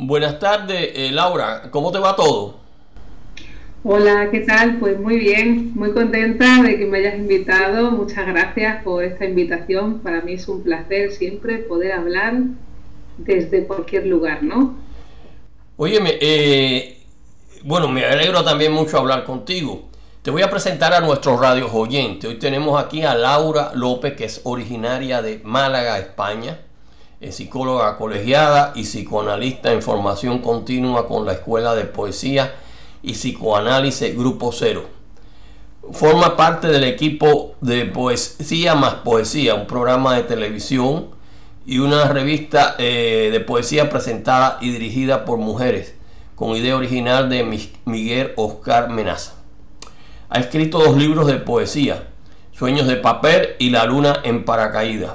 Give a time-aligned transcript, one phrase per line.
[0.00, 1.70] Buenas tardes, eh, Laura.
[1.72, 2.54] ¿Cómo te va todo?
[3.82, 4.78] Hola, ¿qué tal?
[4.78, 7.90] Pues muy bien, muy contenta de que me hayas invitado.
[7.90, 9.98] Muchas gracias por esta invitación.
[9.98, 12.34] Para mí es un placer siempre poder hablar
[13.16, 14.76] desde cualquier lugar, ¿no?
[15.76, 16.98] Óyeme, eh,
[17.64, 19.88] bueno, me alegro también mucho hablar contigo.
[20.22, 22.30] Te voy a presentar a nuestros radios oyentes.
[22.30, 26.60] Hoy tenemos aquí a Laura López, que es originaria de Málaga, España.
[27.20, 32.54] Es psicóloga colegiada y psicoanalista en formación continua con la Escuela de Poesía
[33.02, 34.84] y Psicoanálisis Grupo Cero.
[35.90, 41.08] Forma parte del equipo de Poesía más Poesía, un programa de televisión
[41.66, 45.96] y una revista eh, de poesía presentada y dirigida por mujeres,
[46.36, 49.32] con idea original de Miguel Oscar Menaza.
[50.28, 52.10] Ha escrito dos libros de poesía,
[52.52, 55.14] Sueños de papel y La luna en paracaídas,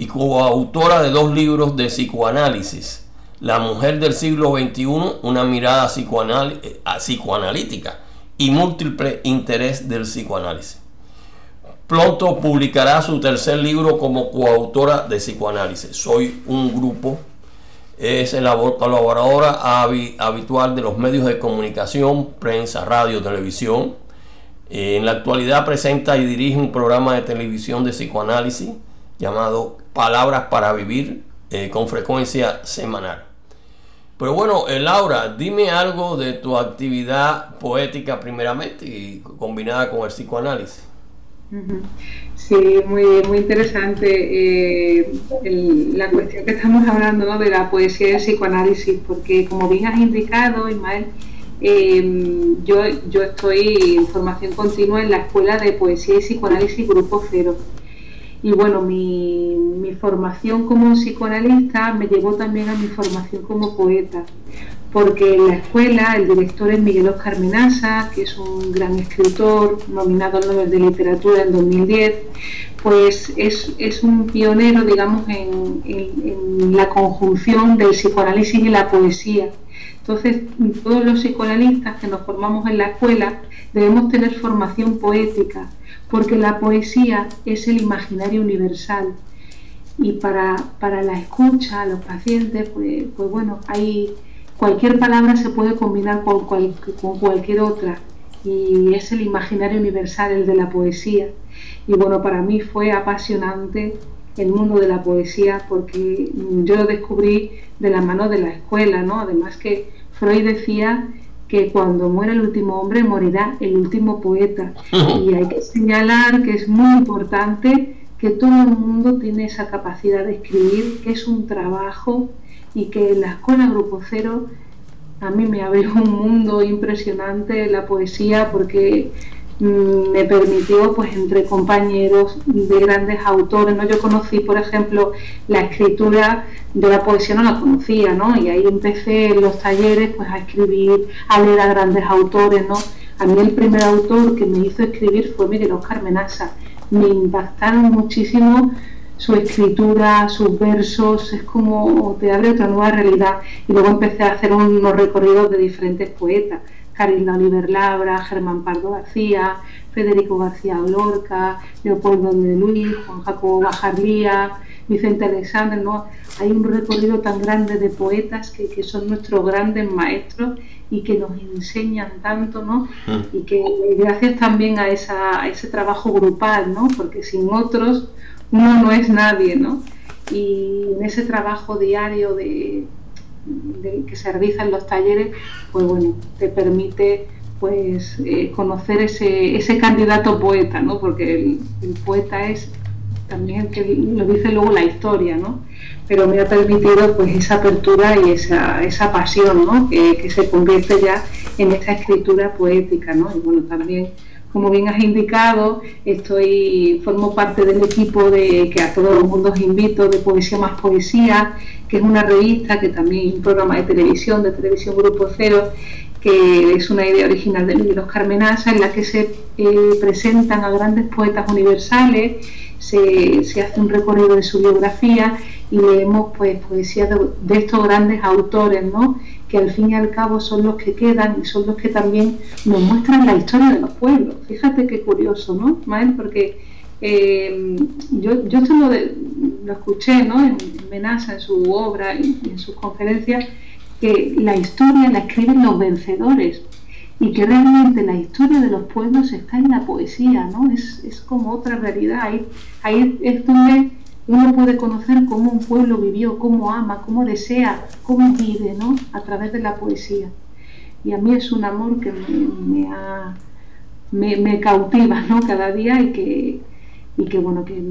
[0.00, 3.04] y coautora de dos libros de psicoanálisis,
[3.40, 4.86] La mujer del siglo XXI,
[5.20, 7.98] una mirada eh, psicoanalítica
[8.38, 10.80] y múltiple interés del psicoanálisis.
[11.86, 15.94] Pronto publicará su tercer libro como coautora de psicoanálisis.
[15.94, 17.18] Soy un grupo
[17.98, 23.96] es la colaboradora habitual de los medios de comunicación, prensa, radio, televisión,
[24.70, 28.70] eh, en la actualidad presenta y dirige un programa de televisión de psicoanálisis
[29.18, 33.24] llamado Palabras para Vivir eh, con frecuencia semanal.
[34.18, 40.08] Pero bueno, eh, Laura, dime algo de tu actividad poética primeramente y combinada con el
[40.08, 40.84] psicoanálisis.
[42.36, 45.08] Sí, muy, muy interesante
[45.42, 49.98] la cuestión que estamos hablando de la poesía y el psicoanálisis, porque como bien has
[49.98, 51.06] indicado, Ismael,
[51.60, 52.76] Em, yo,
[53.10, 57.56] yo estoy en formación continua en la Escuela de Poesía y Psicoanálisis Grupo Cero.
[58.42, 64.24] Y bueno, mi, mi, formación como psicoanalista me llevó también a mi formación como poeta,
[64.92, 69.78] porque en la escuela el director es Miguel Oscar Menaza, que es un gran escritor,
[69.88, 72.14] nominado al Nobel de Literatura en 2010,
[72.82, 79.50] pues es, es un pionero, digamos, en, en la conjunción del psicoanálisis y la poesía.
[79.98, 80.42] Entonces,
[80.82, 83.42] todos los psicoanalistas que nos formamos en la escuela
[83.72, 85.68] debemos tener formación poética,
[86.10, 89.14] porque la poesía es el imaginario universal.
[89.98, 94.14] Y para, la escucha a los pacientes, pues, pues, bueno, hay
[94.56, 97.98] cualquier palabra se puede combinar con, con cualquier otra.
[98.44, 101.28] Y es el imaginario universal, el de la poesía.
[101.86, 103.98] Y bueno, para mí fue apasionante
[104.36, 106.30] el mundo de la poesía porque
[106.64, 109.20] yo lo descubrí de la mano de la escuela, ¿no?
[109.20, 111.08] Además que Freud decía
[111.50, 114.72] que cuando muera el último hombre morirá el último poeta.
[115.20, 120.24] Y hay que señalar que es muy importante que todo el mundo tiene esa capacidad
[120.24, 122.30] de escribir, que es un trabajo
[122.74, 124.46] y que en la escuela Grupo Cero
[125.20, 129.10] a mí me abrió un mundo impresionante la poesía porque
[129.60, 133.86] me permitió, pues entre compañeros de grandes autores, ¿no?
[133.86, 135.12] Yo conocí, por ejemplo,
[135.48, 138.36] la escritura, de la poesía no la conocía, ¿no?
[138.40, 142.76] Y ahí empecé en los talleres, pues a escribir, a leer a grandes autores, ¿no?
[143.18, 146.52] A mí el primer autor que me hizo escribir fue Miguel Oscar Menaza.
[146.90, 148.72] Me impactaron muchísimo
[149.18, 153.40] su escritura, sus versos, es como te abre otra nueva realidad.
[153.68, 156.60] Y luego empecé a hacer unos recorridos de diferentes poetas
[157.00, 159.56] Carolina Oliver Labra, Germán Pardo García,
[159.90, 164.50] Federico García Lorca, Leopoldo de Luis, Juan Jacobo Bajarlía,
[164.86, 166.04] Vicente Alexander, ¿no?
[166.38, 170.58] Hay un recorrido tan grande de poetas que, son nuestros grandes maestros
[170.90, 172.86] y que nos enseñan tanto, ¿no?
[173.06, 173.34] Mm.
[173.34, 173.64] Y que
[173.96, 176.88] gracias también a, esa, a ese trabajo grupal, ¿no?
[176.98, 178.10] Porque sin otros
[178.50, 179.82] uno no es nadie, ¿no?
[180.30, 182.84] Y en ese trabajo diario de,
[184.06, 185.28] que se realiza en los talleres,
[185.72, 187.26] pues bueno, te permite
[187.58, 190.98] pues eh, conocer ese, ese candidato poeta, ¿no?
[190.98, 191.34] Porque
[191.82, 192.70] el, poeta es
[193.28, 195.60] también que lo dice luego la historia, ¿no?
[196.08, 199.88] Pero me ha permitido pues esa apertura y esa, esa pasión, ¿no?
[199.90, 201.22] Que, que se convierte ya
[201.58, 203.30] en esta escritura poética, ¿no?
[203.36, 204.08] Y bueno, también
[204.52, 209.52] como bien has indicado, estoy, formo parte del equipo de que a todo el mundo
[209.52, 211.54] os invito de Poesía más Poesía,
[211.88, 215.70] que es una revista que también es un programa de televisión, de televisión Grupo Cero,
[216.20, 219.66] que es una idea original de Miguel Oscar Menaza, en la que se eh,
[220.00, 222.46] presentan a grandes poetas universales,
[222.78, 225.38] se, se, hace un recorrido de su biografía
[225.70, 229.20] y leemos pues poesía de estos grandes autores, ¿no?
[229.50, 232.38] Que al fin y al cabo son los que quedan y son los que también
[232.64, 234.36] nos muestran la historia de los pueblos.
[234.46, 236.14] Fíjate qué curioso, ¿no, Mael?
[236.14, 236.60] Porque
[237.00, 237.76] eh,
[238.12, 240.44] yo, yo esto lo, escuché ¿no?
[240.44, 240.56] en,
[240.90, 243.46] Menaza, en su obra y en sus conferencias,
[244.00, 246.62] que la historia la escriben los vencedores
[247.18, 250.70] y que realmente la historia de los pueblos está en la poesía, ¿no?
[250.70, 252.46] Es, es como otra realidad, ahí,
[252.82, 253.90] ahí es donde
[254.26, 258.96] uno puede conocer cómo un pueblo vivió, cómo ama, cómo desea, cómo vive, ¿no?
[259.12, 260.28] A través de la poesía.
[261.04, 262.86] Y a mí es un amor que me,
[264.12, 265.40] me, me, cautiva, ¿no?
[265.40, 266.60] Cada día y que,
[267.16, 267.82] y que bueno, que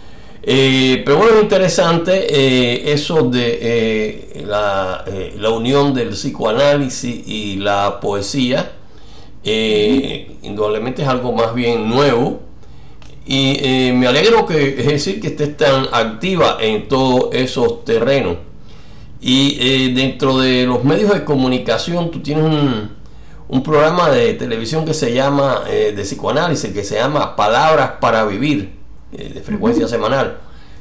[0.45, 7.99] Eh, pero bueno, es interesante eh, eso de eh, la, unión del psicoanálisis y la
[8.01, 8.73] poesía.
[9.43, 12.41] indudablemente es algo más bien nuevo.
[13.25, 18.37] Y me alegro que, es decir, que estés tan activa en todos esos terrenos.
[19.21, 22.91] Y dentro de los medios de comunicación, tú tienes un,
[23.47, 28.82] un programa de televisión que se llama, de psicoanálisis, que se llama Palabras para Vivir
[29.17, 30.37] de frecuencia semanal.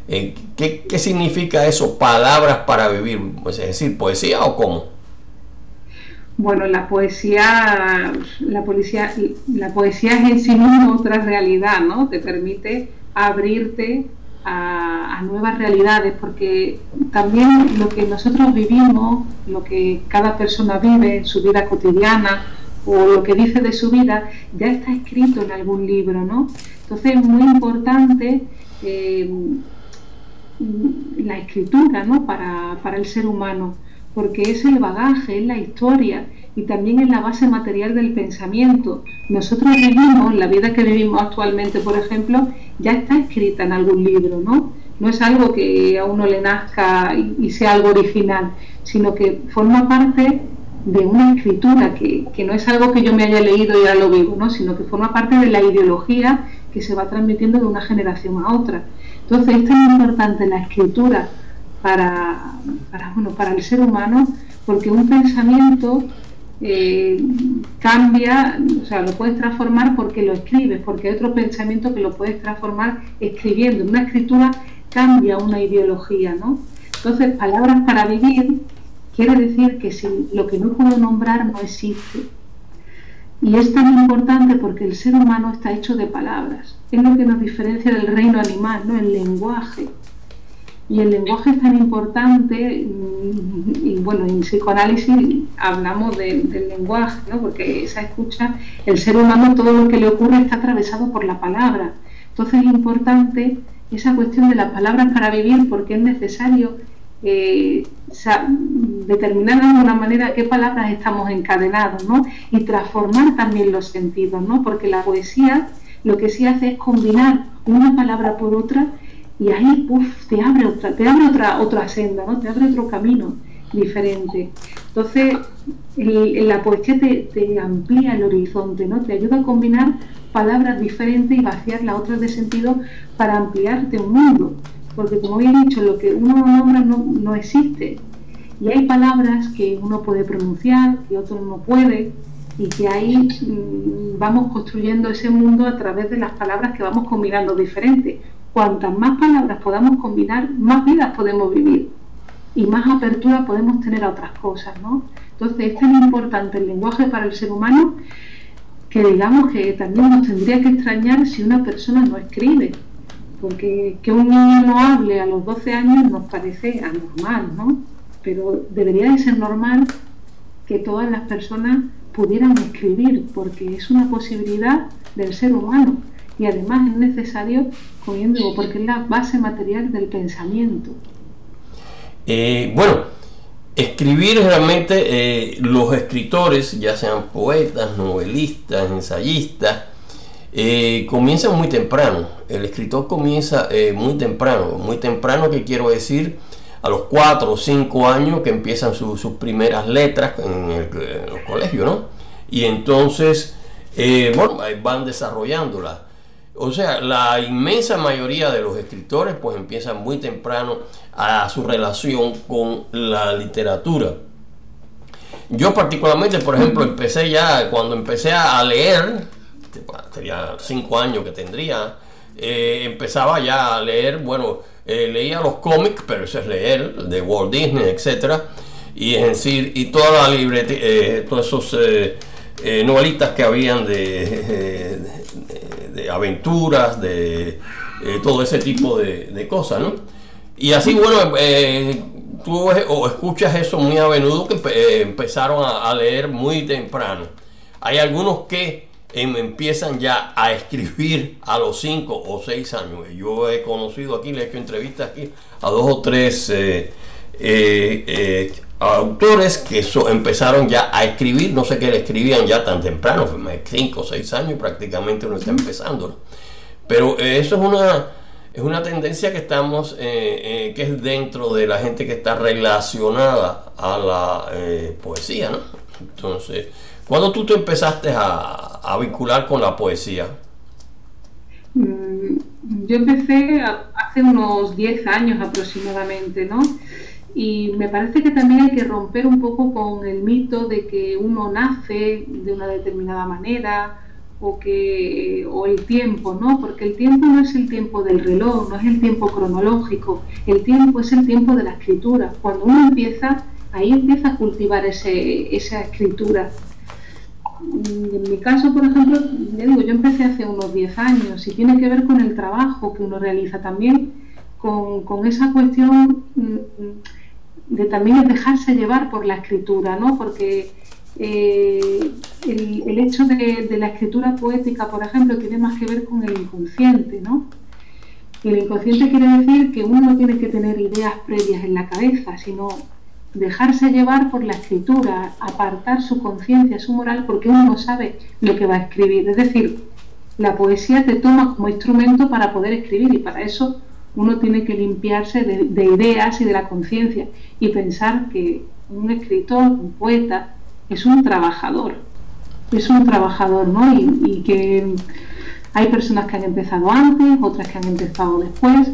[0.08, 3.20] Eh, ¿qué, ¿qué, significa eso, palabras para vivir?
[3.42, 4.86] Pues, es decir, poesía o cómo?
[6.36, 9.12] Bueno, la poesía, la poesía,
[9.54, 12.08] la poesía es en sí misma otra realidad, ¿no?
[12.08, 14.06] Te permite abrirte
[14.44, 16.80] a, a, nuevas realidades, porque
[17.12, 22.46] también lo que nosotros vivimos, lo que cada persona vive en su vida cotidiana
[22.86, 26.48] o lo que dice de su vida, ya está escrito en algún libro, ¿no?
[26.92, 28.42] Entonces es muy importante
[28.82, 29.30] eh,
[31.16, 32.26] la escritura ¿no?
[32.26, 33.76] para, para el ser humano,
[34.14, 39.04] porque es el bagaje, es la historia y también es la base material del pensamiento.
[39.30, 42.48] Nosotros vivimos, la vida que vivimos actualmente, por ejemplo,
[42.78, 44.72] ya está escrita en algún libro, ¿no?
[45.00, 48.50] No es algo que a uno le nazca y, sea algo original,
[48.82, 50.42] sino que forma parte
[50.84, 53.94] de una escritura, que, que, no es algo que yo me haya leído y ya
[53.94, 54.50] lo vivo, ¿no?
[54.50, 58.54] sino que forma parte de la ideología que se va transmitiendo de una generación a
[58.54, 58.82] otra.
[59.22, 61.28] Entonces, es tan importante la escritura
[61.82, 62.52] para,
[62.90, 64.26] para, bueno, para el ser humano
[64.64, 66.04] porque un pensamiento
[66.60, 67.20] eh,
[67.80, 72.16] cambia, o sea, lo puedes transformar porque lo escribes, porque hay otro pensamiento que lo
[72.16, 73.84] puedes transformar escribiendo.
[73.84, 74.52] Una escritura
[74.90, 76.58] cambia una ideología, ¿no?
[76.96, 78.62] Entonces, palabras para vivir
[79.16, 82.20] quiere decir que si lo que no puedo nombrar no existe.
[83.42, 86.76] Y es tan importante porque el ser humano está hecho de palabras.
[86.92, 88.96] Es lo que nos diferencia del reino animal, ¿no?
[88.96, 89.88] El lenguaje.
[90.88, 97.40] Y el lenguaje es tan importante, mm, y bueno, en psicoanálisis hablamos del lenguaje, ¿no?
[97.40, 98.54] Porque esa escucha,
[98.86, 101.94] el ser humano, todo lo que le ocurre está atravesado por la palabra.
[102.28, 103.58] Entonces es importante
[103.90, 106.76] esa cuestión de las palabras para vivir porque es necesario
[107.22, 112.24] determinar de alguna manera qué palabras estamos encadenados, ¿no?
[112.50, 114.62] Y transformar también los sentidos, ¿no?
[114.62, 115.68] Porque la poesía
[116.04, 118.88] lo que sí hace es combinar una palabra por otra
[119.38, 119.88] y ahí
[120.28, 122.40] te abre otra, te abre otra, otra senda, ¿no?
[122.40, 123.36] Te abre otro camino
[123.72, 124.50] diferente.
[124.88, 125.36] Entonces,
[125.96, 129.00] la poesía te, te, amplía el horizonte, ¿no?
[129.00, 129.94] Te ayuda a combinar
[130.32, 132.76] palabras diferentes y vaciar las otras de sentido
[133.16, 134.56] para ampliarte un mundo
[134.94, 137.98] porque como he dicho, lo que uno nombra no, no existe.
[138.60, 142.12] Y hay palabras que uno puede pronunciar, que otro no puede,
[142.58, 147.08] y que ahí mm, vamos construyendo ese mundo a través de las palabras que vamos
[147.08, 148.20] combinando diferentes.
[148.52, 151.90] Cuantas más palabras podamos combinar, más vidas podemos vivir
[152.54, 155.02] y más apertura podemos tener a otras cosas, ¿no?
[155.32, 157.94] Entonces es tan importante el lenguaje para el ser humano
[158.90, 162.72] que digamos que también nos tendría que extrañar si una persona no escribe,
[163.42, 167.82] porque que un niño no hable a los 12 años nos parece anormal, ¿no?
[168.22, 169.84] Pero debería de ser normal
[170.64, 175.96] que todas las personas pudieran escribir, porque es una posibilidad del ser humano.
[176.38, 177.66] y además es necesario,
[178.06, 180.90] como porque es la base material del pensamiento.
[182.26, 183.04] Eh, bueno,
[183.76, 189.91] escribir realmente eh, los escritores, ya sean poetas, novelistas, ensayistas,
[190.52, 192.28] eh, comienzan muy temprano.
[192.48, 194.78] El escritor comienza muy temprano.
[194.78, 196.38] Muy temprano, que quiero decir,
[196.82, 200.90] a los 4 o 5 años que empiezan sus primeras letras en, el,
[201.26, 202.04] los colegios, ¿no?
[202.50, 203.54] Y entonces,
[204.34, 205.98] bueno, van desarrollándolas.
[206.54, 210.80] O sea, la inmensa mayoría de los escritores pues empiezan muy temprano
[211.14, 214.14] a su relación con la literatura.
[215.48, 219.26] Yo particularmente, por ejemplo, empecé ya, cuando empecé a leer,
[220.12, 221.96] tenía cinco años que tendría,
[222.36, 227.20] eh, empezaba ya a leer, bueno, eh, leía los cómics, pero eso es leer, de
[227.20, 228.44] Walt Disney, etcétera,
[228.94, 231.76] y es decir, y toda la libreta, eh, todos esos
[232.84, 234.98] novelistas que habían de,
[235.92, 237.58] de aventuras, de
[238.22, 239.94] todo ese tipo de, cosas, ¿no?
[240.56, 241.32] Y así, bueno,
[242.44, 247.26] tú o escuchas eso muy a menudo que empezaron a, leer muy temprano.
[247.80, 253.06] Hay algunos que empiezan ya a escribir a los 5 o 6 años.
[253.14, 256.92] Yo he conocido aquí, le he hecho entrevistas aquí a dos o tres eh,
[258.78, 263.28] autores que empezaron ya a escribir, no sé qué le escribían ya tan temprano,
[263.64, 266.18] 5 o 6 años prácticamente uno está empezando.
[266.86, 268.06] Pero eso es una,
[268.52, 272.34] es una tendencia que estamos, eh, eh, que es dentro de la gente que está
[272.34, 275.58] relacionada a la eh, poesía, ¿no?
[276.00, 276.66] Entonces,
[277.06, 280.26] ¿cuándo tú te empezaste a, a vincular con la poesía?
[281.74, 282.36] Mm,
[282.86, 286.60] yo empecé hace unos 10 años aproximadamente, ¿no?
[287.34, 291.16] Y me parece que también hay que romper un poco con el mito de que
[291.16, 293.98] uno nace de una determinada manera
[294.40, 296.60] o, que, o el tiempo, ¿no?
[296.60, 300.62] Porque el tiempo no es el tiempo del reloj, no es el tiempo cronológico, el
[300.62, 302.32] tiempo es el tiempo de la escritura.
[302.42, 306.50] Cuando uno empieza, ahí empieza a cultivar ese, esa escritura.
[307.70, 309.20] En mi caso, por ejemplo,
[309.56, 312.92] le digo, yo empecé hace unos 10 años y tiene que ver con el trabajo
[312.92, 314.12] que uno realiza también,
[314.58, 320.16] con, esa cuestión mm, de también dejarse llevar por la escritura, ¿no?
[320.16, 320.70] Porque
[321.18, 322.12] eh,
[322.46, 327.20] el, hecho de, la escritura poética, por ejemplo, tiene más que ver con el inconsciente,
[327.20, 327.46] ¿no?
[328.44, 332.36] El inconsciente quiere decir que uno no tiene que tener ideas previas en la cabeza,
[332.38, 332.68] sino
[333.34, 338.56] dejarse llevar por la escritura, apartar su conciencia, su moral, porque uno no sabe lo
[338.56, 339.28] que va a escribir.
[339.28, 339.84] Es decir,
[340.38, 343.80] la poesía te toma como instrumento para poder escribir y para eso
[344.14, 347.28] uno tiene que limpiarse de, ideas y de la conciencia
[347.60, 350.54] y pensar que un escritor, un poeta,
[350.90, 351.94] es un trabajador,
[352.72, 353.94] es un trabajador, ¿no?
[353.94, 354.94] Y, que
[355.72, 358.90] hay personas que han empezado antes, otras que han empezado después,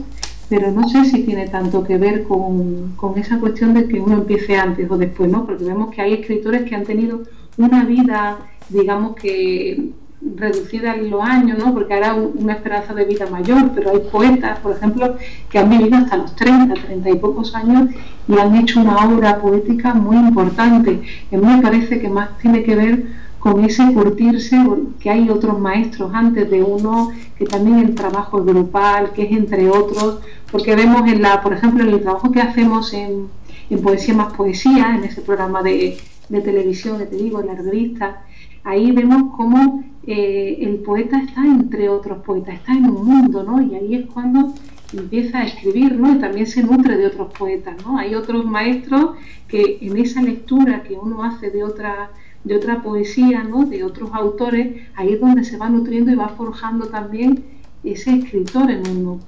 [0.48, 4.14] pero no sé si tiene tanto que ver con, con esa cuestión de que uno
[4.14, 5.44] empiece antes o después, ¿no?
[5.46, 7.22] Porque vemos que hay escritores que han tenido
[7.56, 8.38] una vida,
[8.70, 11.72] digamos que reducida en los años, ¿no?
[11.72, 15.16] porque ahora una esperanza de vida mayor, pero hay poetas, por ejemplo,
[15.48, 17.90] que han vivido hasta los 30, 30 y pocos años
[18.26, 21.00] y han hecho una obra poética muy importante.
[21.32, 23.06] A mí me parece que más tiene que ver
[23.38, 24.56] con ese curtirse,
[25.00, 29.68] que hay otros maestros antes de uno, que también el trabajo grupal, que es entre
[29.70, 33.28] otros, porque vemos en la, por ejemplo, en el trabajo que hacemos en,
[33.70, 37.54] en Poesía más Poesía, en ese programa de, de televisión que te digo, en la
[37.54, 38.22] revista,
[38.64, 43.60] ahí vemos cómo eh, el poeta está entre otros poetas, está en un mundo, ¿no?
[43.62, 44.54] Y ahí es cuando
[44.92, 46.14] empieza a escribir, ¿no?
[46.14, 47.98] Y también se nutre de otros poetas, ¿no?
[47.98, 49.16] Hay otros maestros
[49.46, 52.10] que en esa lectura que uno hace de otra,
[52.44, 53.64] de otra poesía, ¿no?
[53.64, 57.44] De otros autores, ahí es donde se va nutriendo y va forjando también
[57.84, 59.20] ese escritor en uno.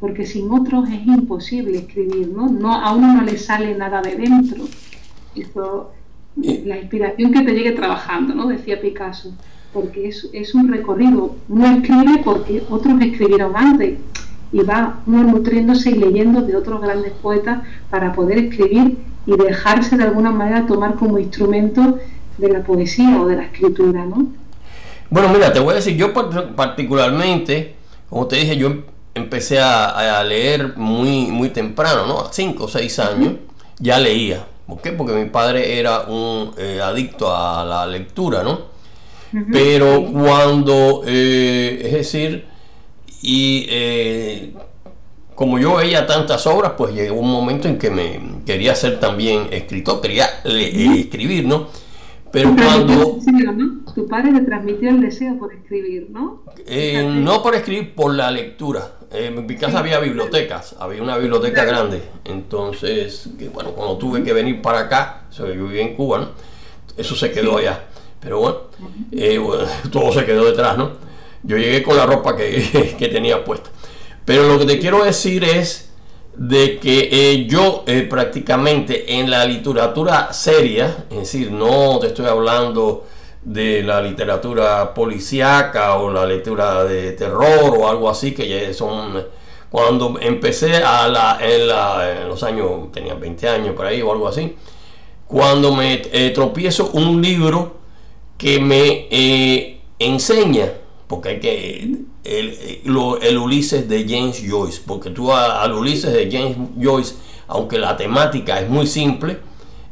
[0.00, 2.48] Porque sin otros es imposible escribir, ¿no?
[2.48, 4.64] no a uno no le sale nada de dentro.
[5.34, 5.92] Eso,
[6.36, 8.48] la inspiración que te llegue trabajando, ¿no?
[8.48, 9.32] Decía Picasso,
[9.72, 11.36] porque es, es un recorrido.
[11.48, 13.98] Uno escribe porque otros escribieron antes
[14.52, 19.96] y va uno nutriéndose y leyendo de otros grandes poetas para poder escribir y dejarse
[19.96, 21.98] de alguna manera tomar como instrumento
[22.38, 24.28] de la poesía o de la escritura, ¿no?
[25.10, 27.74] Bueno, mira, te voy a decir, yo particularmente,
[28.08, 28.82] como te dije, yo
[29.14, 32.20] empecé a, leer muy, muy temprano, ¿no?
[32.20, 33.32] A 5 o 6 años,
[33.78, 34.46] ya leía.
[34.66, 34.92] ¿Por qué?
[34.92, 38.74] Porque mi padre era un eh, adicto a la lectura, ¿no?
[39.52, 42.46] Pero cuando, eh, es decir,
[43.20, 44.54] y eh,
[45.34, 49.48] como yo veía tantas obras, pues llegó un momento en que me quería ser también
[49.50, 51.68] escritor, quería escribir, ¿no?
[52.34, 53.20] Pero cuando...
[53.94, 56.42] Tu padre te transmitió el deseo por escribir, ¿no?
[56.66, 58.96] Eh, no por escribir, por la lectura.
[59.12, 62.02] en mi casa había bibliotecas, había una biblioteca grande.
[62.24, 66.28] Entonces, bueno, cuando tuve que venir para acá, yo vivía en Cuba, ¿no?
[66.96, 67.84] Eso se quedó allá.
[68.18, 68.68] Pero
[69.12, 70.90] eh, bueno, todo se quedó detrás, ¿no?
[71.44, 73.70] Yo llegué con la ropa que, que tenía puesta.
[74.24, 75.93] Pero lo que te quiero decir es
[76.36, 82.26] de que eh, yo eh, prácticamente en la literatura seria, es decir, no te estoy
[82.26, 83.06] hablando
[83.42, 89.44] de la literatura policíaca o la lectura de terror o algo así, que ya son...
[89.70, 94.12] Cuando empecé a la, en, la, en los años, tenía 20 años por ahí o
[94.12, 94.54] algo así,
[95.26, 97.78] cuando me eh, tropiezo un libro
[98.38, 100.72] que me enseña,
[101.14, 107.14] porque hay que el, Ulises de James Joyce, porque tú al Ulises de James Joyce,
[107.46, 109.38] aunque la temática es muy simple,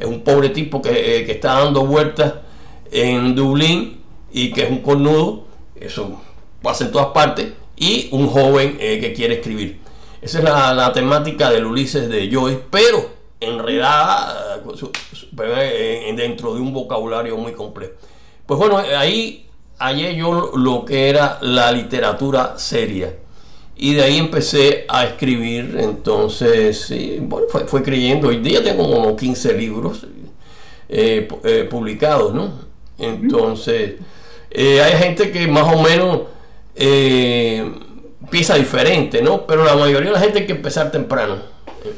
[0.01, 2.35] es un pobre tipo que, eh, está dando vueltas
[2.91, 4.01] en Dublín
[4.33, 5.45] y que es un cornudo,
[5.77, 6.21] eso
[6.61, 9.79] pasa en todas partes, y un joven eh, que quiere escribir.
[10.21, 14.61] Esa es la, temática del Ulises de Joyce, pero enredada
[15.45, 17.93] eh, dentro de un vocabulario muy complejo.
[18.45, 19.47] Pues bueno, ahí
[19.83, 23.15] hallé yo lo que era la literatura seria.
[23.77, 28.29] Y de ahí empecé a escribir, entonces, bueno, fue, creyendo.
[28.29, 30.07] Hoy día tengo como 15 libros
[30.89, 32.53] eh, eh, publicados, ¿no?
[32.99, 33.95] Entonces,
[34.51, 36.21] eh, hay gente que más o menos
[36.77, 39.47] empieza diferente, ¿no?
[39.47, 41.39] Pero la mayoría de la gente hay que empezar temprano.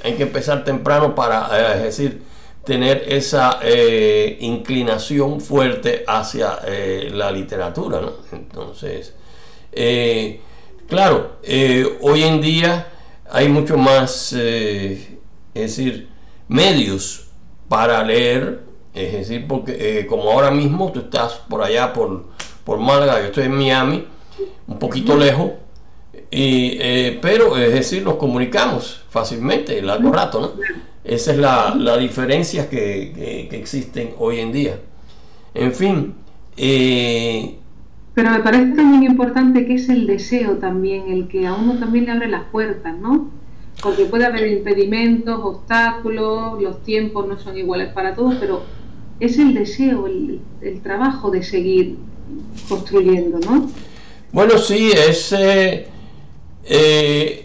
[0.02, 2.22] Hay que empezar temprano para, decir,
[2.64, 8.12] tener esa eh, inclinación fuerte hacia eh, la literatura, ¿no?
[8.32, 9.14] Entonces,
[9.72, 10.40] eh,
[10.88, 11.36] claro,
[12.00, 12.88] hoy en día
[13.30, 15.08] hay mucho más, es
[15.52, 16.08] decir,
[16.48, 17.28] medios
[17.68, 18.62] para leer,
[18.94, 22.26] es decir, porque como ahora mismo tú estás por allá, por,
[22.64, 24.06] por Málaga, yo estoy en Miami,
[24.66, 25.52] un poquito lejos,
[26.30, 30.93] y, pero es decir, nos comunicamos fácilmente, largo rato, ¿no?
[31.04, 34.80] Esa es la, la diferencia que, existen hoy en día.
[35.52, 36.14] En fin.
[36.56, 37.56] Eh,
[38.14, 42.06] Pero me parece también importante que es el deseo también, el que a uno también
[42.06, 43.30] le abre las puertas, ¿no?
[43.82, 48.62] Porque puede haber impedimentos, obstáculos, los tiempos no son iguales para todos, pero
[49.20, 50.40] es el deseo, el,
[50.82, 51.96] trabajo de seguir
[52.66, 53.68] construyendo, ¿no?
[54.32, 55.32] Bueno, sí, es...
[55.32, 55.86] Eh,
[56.66, 57.43] eh,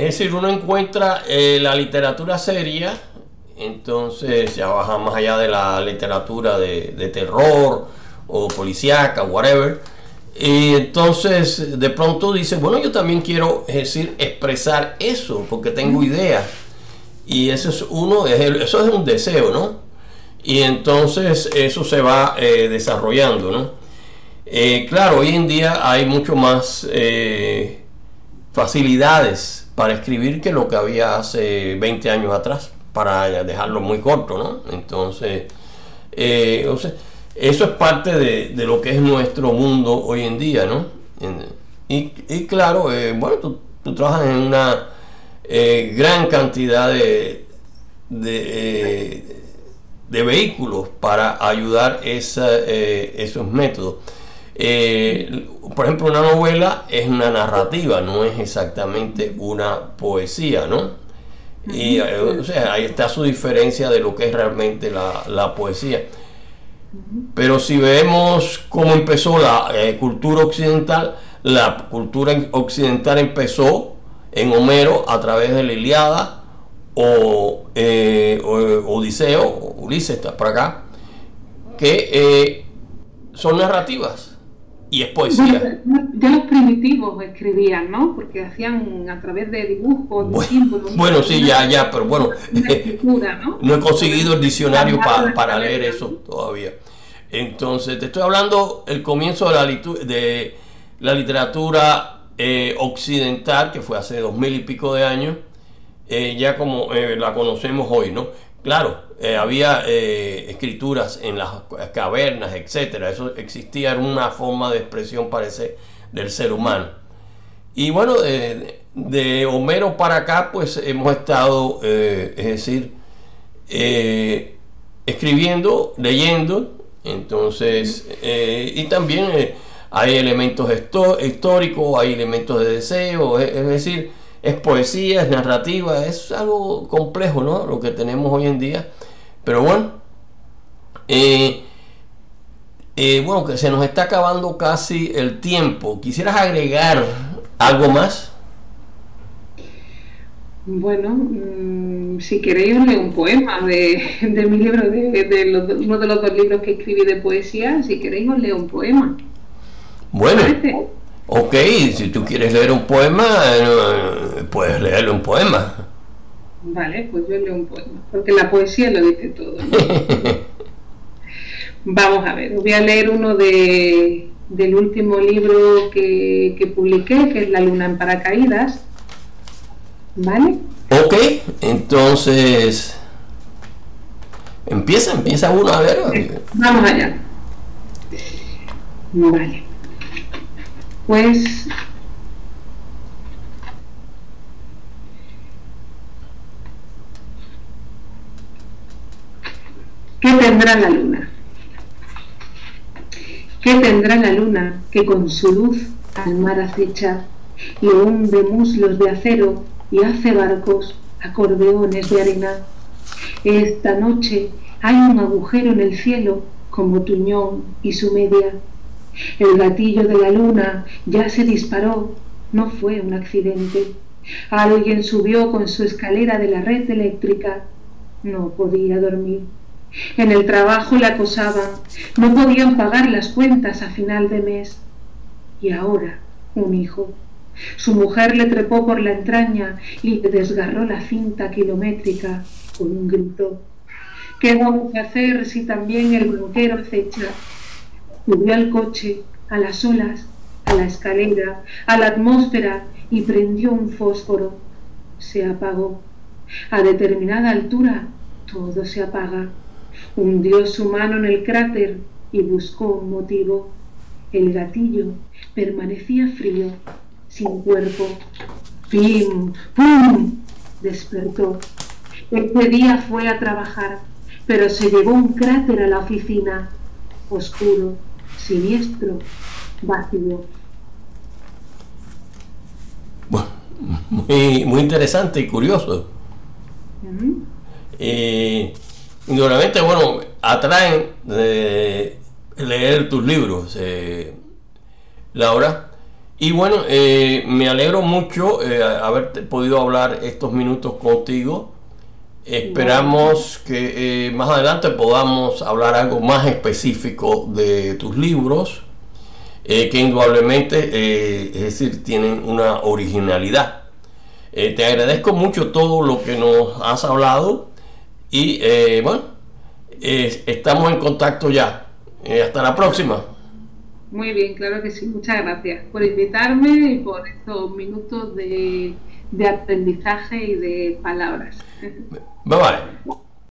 [0.00, 2.98] es decir, uno encuentra eh, la literatura seria,
[3.58, 7.86] entonces ya baja más allá de la literatura de, terror
[8.26, 9.82] o policíaca, whatever.
[10.38, 16.46] Y entonces de pronto dice, bueno, yo también quiero, decir, expresar eso, porque tengo ideas.
[17.26, 19.80] Y eso es uno, eso es un deseo, ¿no?
[20.42, 23.72] Y entonces eso se va eh, desarrollando, ¿no?
[24.46, 26.88] Eh, claro, hoy en día hay mucho más
[28.52, 34.36] facilidades para escribir que lo que había hace 20 años atrás, para dejarlo muy corto,
[34.38, 34.72] ¿no?
[34.72, 35.44] Entonces,
[36.12, 36.68] eh,
[37.34, 40.86] eso es parte de, lo que es nuestro mundo hoy en día, ¿no?
[41.88, 42.10] Y,
[42.46, 43.36] claro, eh, bueno,
[43.82, 44.88] tú, trabajas en una
[45.44, 47.46] eh, gran cantidad de,
[48.08, 49.42] de,
[50.08, 53.96] vehículos para ayudar esos métodos.
[54.54, 60.98] Eh, por ejemplo, una novela es una narrativa, no es exactamente una poesía, ¿no?
[61.66, 66.06] Y eh, o sea, ahí está su diferencia de lo que es realmente la, poesía.
[67.34, 73.96] Pero si vemos cómo empezó la eh, cultura occidental, la cultura occidental empezó
[74.32, 76.44] en Homero a través de la Iliada
[76.94, 77.66] o,
[78.86, 80.84] Odiseo, o Ulises está por acá,
[81.78, 82.66] que
[83.32, 84.29] son narrativas
[84.90, 85.80] y es poesía.
[86.14, 88.14] ya los primitivos escribían, ¿no?
[88.14, 90.96] Porque hacían a través de dibujos, bueno, símbolos.
[90.96, 92.30] Bueno, sí, ya, ya, pero bueno.
[92.52, 93.58] ¿no?
[93.62, 94.98] no he conseguido el diccionario
[95.34, 96.72] para leer eso todavía.
[97.30, 100.54] Entonces, te estoy hablando el comienzo de la, de
[100.98, 105.36] la literatura eh, occidental, que fue hace dos mil y pico de años,
[106.08, 108.28] eh, ya como eh, la conocemos hoy, ¿no?
[108.62, 111.50] Claro, eh, había eh, escrituras en las
[111.94, 113.10] cavernas, etcétera.
[113.10, 115.76] Eso existía, era una forma de expresión, parece,
[116.12, 116.88] del ser humano.
[117.74, 122.92] Y bueno, de Homero para acá, pues hemos estado, eh, es decir,
[125.06, 129.54] escribiendo, leyendo, entonces, y también
[129.90, 130.70] hay elementos
[131.22, 134.10] históricos, hay elementos de deseo, es decir,
[134.42, 137.66] es poesía, es narrativa, es algo complejo, ¿no?
[137.66, 138.88] Lo que tenemos hoy en día.
[139.44, 139.92] Pero bueno,
[141.08, 141.62] eh,
[142.96, 146.00] eh, bueno, que se nos está acabando casi el tiempo.
[146.00, 147.04] ¿Quisieras agregar
[147.58, 148.32] algo más?
[150.66, 156.22] Bueno, mm, si queréis os leo un poema de, mi libro, de, uno de los
[156.22, 159.16] dos libros que escribí de poesía, si queréis os leo un poema.
[160.12, 160.42] Bueno,
[161.30, 161.54] ok,
[161.94, 163.24] si tú quieres leer un poema,
[164.50, 165.74] puedes leerle un poema.
[166.62, 169.56] Vale, pues yo leo un poema, porque la poesía lo dice todo.
[171.84, 177.44] Vamos a ver, voy a leer uno de, del último libro que, que publiqué, que
[177.44, 178.84] es La luna en paracaídas
[180.16, 180.58] ¿Vale?
[180.90, 181.14] Ok,
[181.60, 182.96] entonces
[184.66, 186.42] empieza, empieza uno a ver.
[186.52, 187.16] Vamos allá.
[189.12, 189.69] Vale.
[191.10, 191.66] Pues
[200.20, 201.28] ¿Qué tendrá la luna?
[203.60, 205.78] ¿Qué tendrá la luna que con su luz
[206.14, 207.24] al mar acecha
[207.80, 212.50] y hunde muslos de acero y hace barcos, acordeones de arena.
[213.42, 218.54] Esta noche hay un agujero en el cielo como Tuñón y su media.
[219.38, 222.14] El gatillo de la luna ya se disparó,
[222.52, 223.92] no fue un accidente.
[224.50, 227.64] Alguien subió con su escalera de la red eléctrica.
[228.22, 229.40] No podía dormir.
[230.16, 231.70] En el trabajo la acosaban,
[232.16, 234.78] no podían pagar las cuentas a final de mes.
[235.60, 236.20] Y ahora
[236.54, 237.12] un hijo.
[237.76, 242.44] Su mujer le trepó por la entraña y le desgarró la cinta kilométrica
[242.78, 243.60] con un grito.
[244.40, 247.26] ¿Qué vamos a hacer si también el banquero acecha?
[248.26, 250.26] Subió al coche, a las olas,
[250.64, 254.58] a la escalera, a la atmósfera y prendió un fósforo.
[255.18, 256.00] Se apagó.
[256.70, 258.08] A determinada altura
[258.50, 259.48] todo se apaga.
[260.16, 261.98] Hundió su mano en el cráter
[262.32, 263.70] y buscó un motivo.
[264.32, 265.12] El gatillo
[265.54, 266.68] permanecía frío
[267.28, 268.06] sin cuerpo.
[268.88, 269.52] ¡Pim!
[269.74, 270.36] ¡Pum!
[270.82, 271.58] Despertó.
[272.30, 273.98] Ese día fue a trabajar,
[274.46, 276.70] pero se llevó un cráter a la oficina.
[277.28, 277.96] Oscuro,
[278.50, 279.18] siniestro,
[279.82, 280.44] vacío.
[283.28, 283.46] Bueno,
[284.10, 286.06] muy, muy interesante y curioso.
[287.98, 288.74] Eh,
[289.28, 292.18] indudablemente, bueno, atraen de
[292.56, 294.34] leer tus libros, eh,
[295.34, 295.90] Laura.
[296.38, 301.69] Y bueno, eh, me alegro mucho eh, haber podido hablar estos minutos contigo.
[302.50, 308.82] Esperamos que eh, más adelante podamos hablar algo más específico de tus libros,
[309.62, 310.78] que indudablemente,
[311.54, 313.84] es decir, tienen una originalidad.
[314.52, 317.70] te agradezco mucho todo lo que nos has hablado
[318.32, 319.22] y bueno,
[320.00, 321.86] estamos en contacto ya.
[322.44, 323.24] hasta la próxima.
[324.10, 325.06] Muy bien, claro que sí.
[325.06, 328.94] Muchas gracias por invitarme y por estos minutos de,
[329.30, 331.56] de aprendizaje y de palabras.
[332.44, 333.29] 拜拜。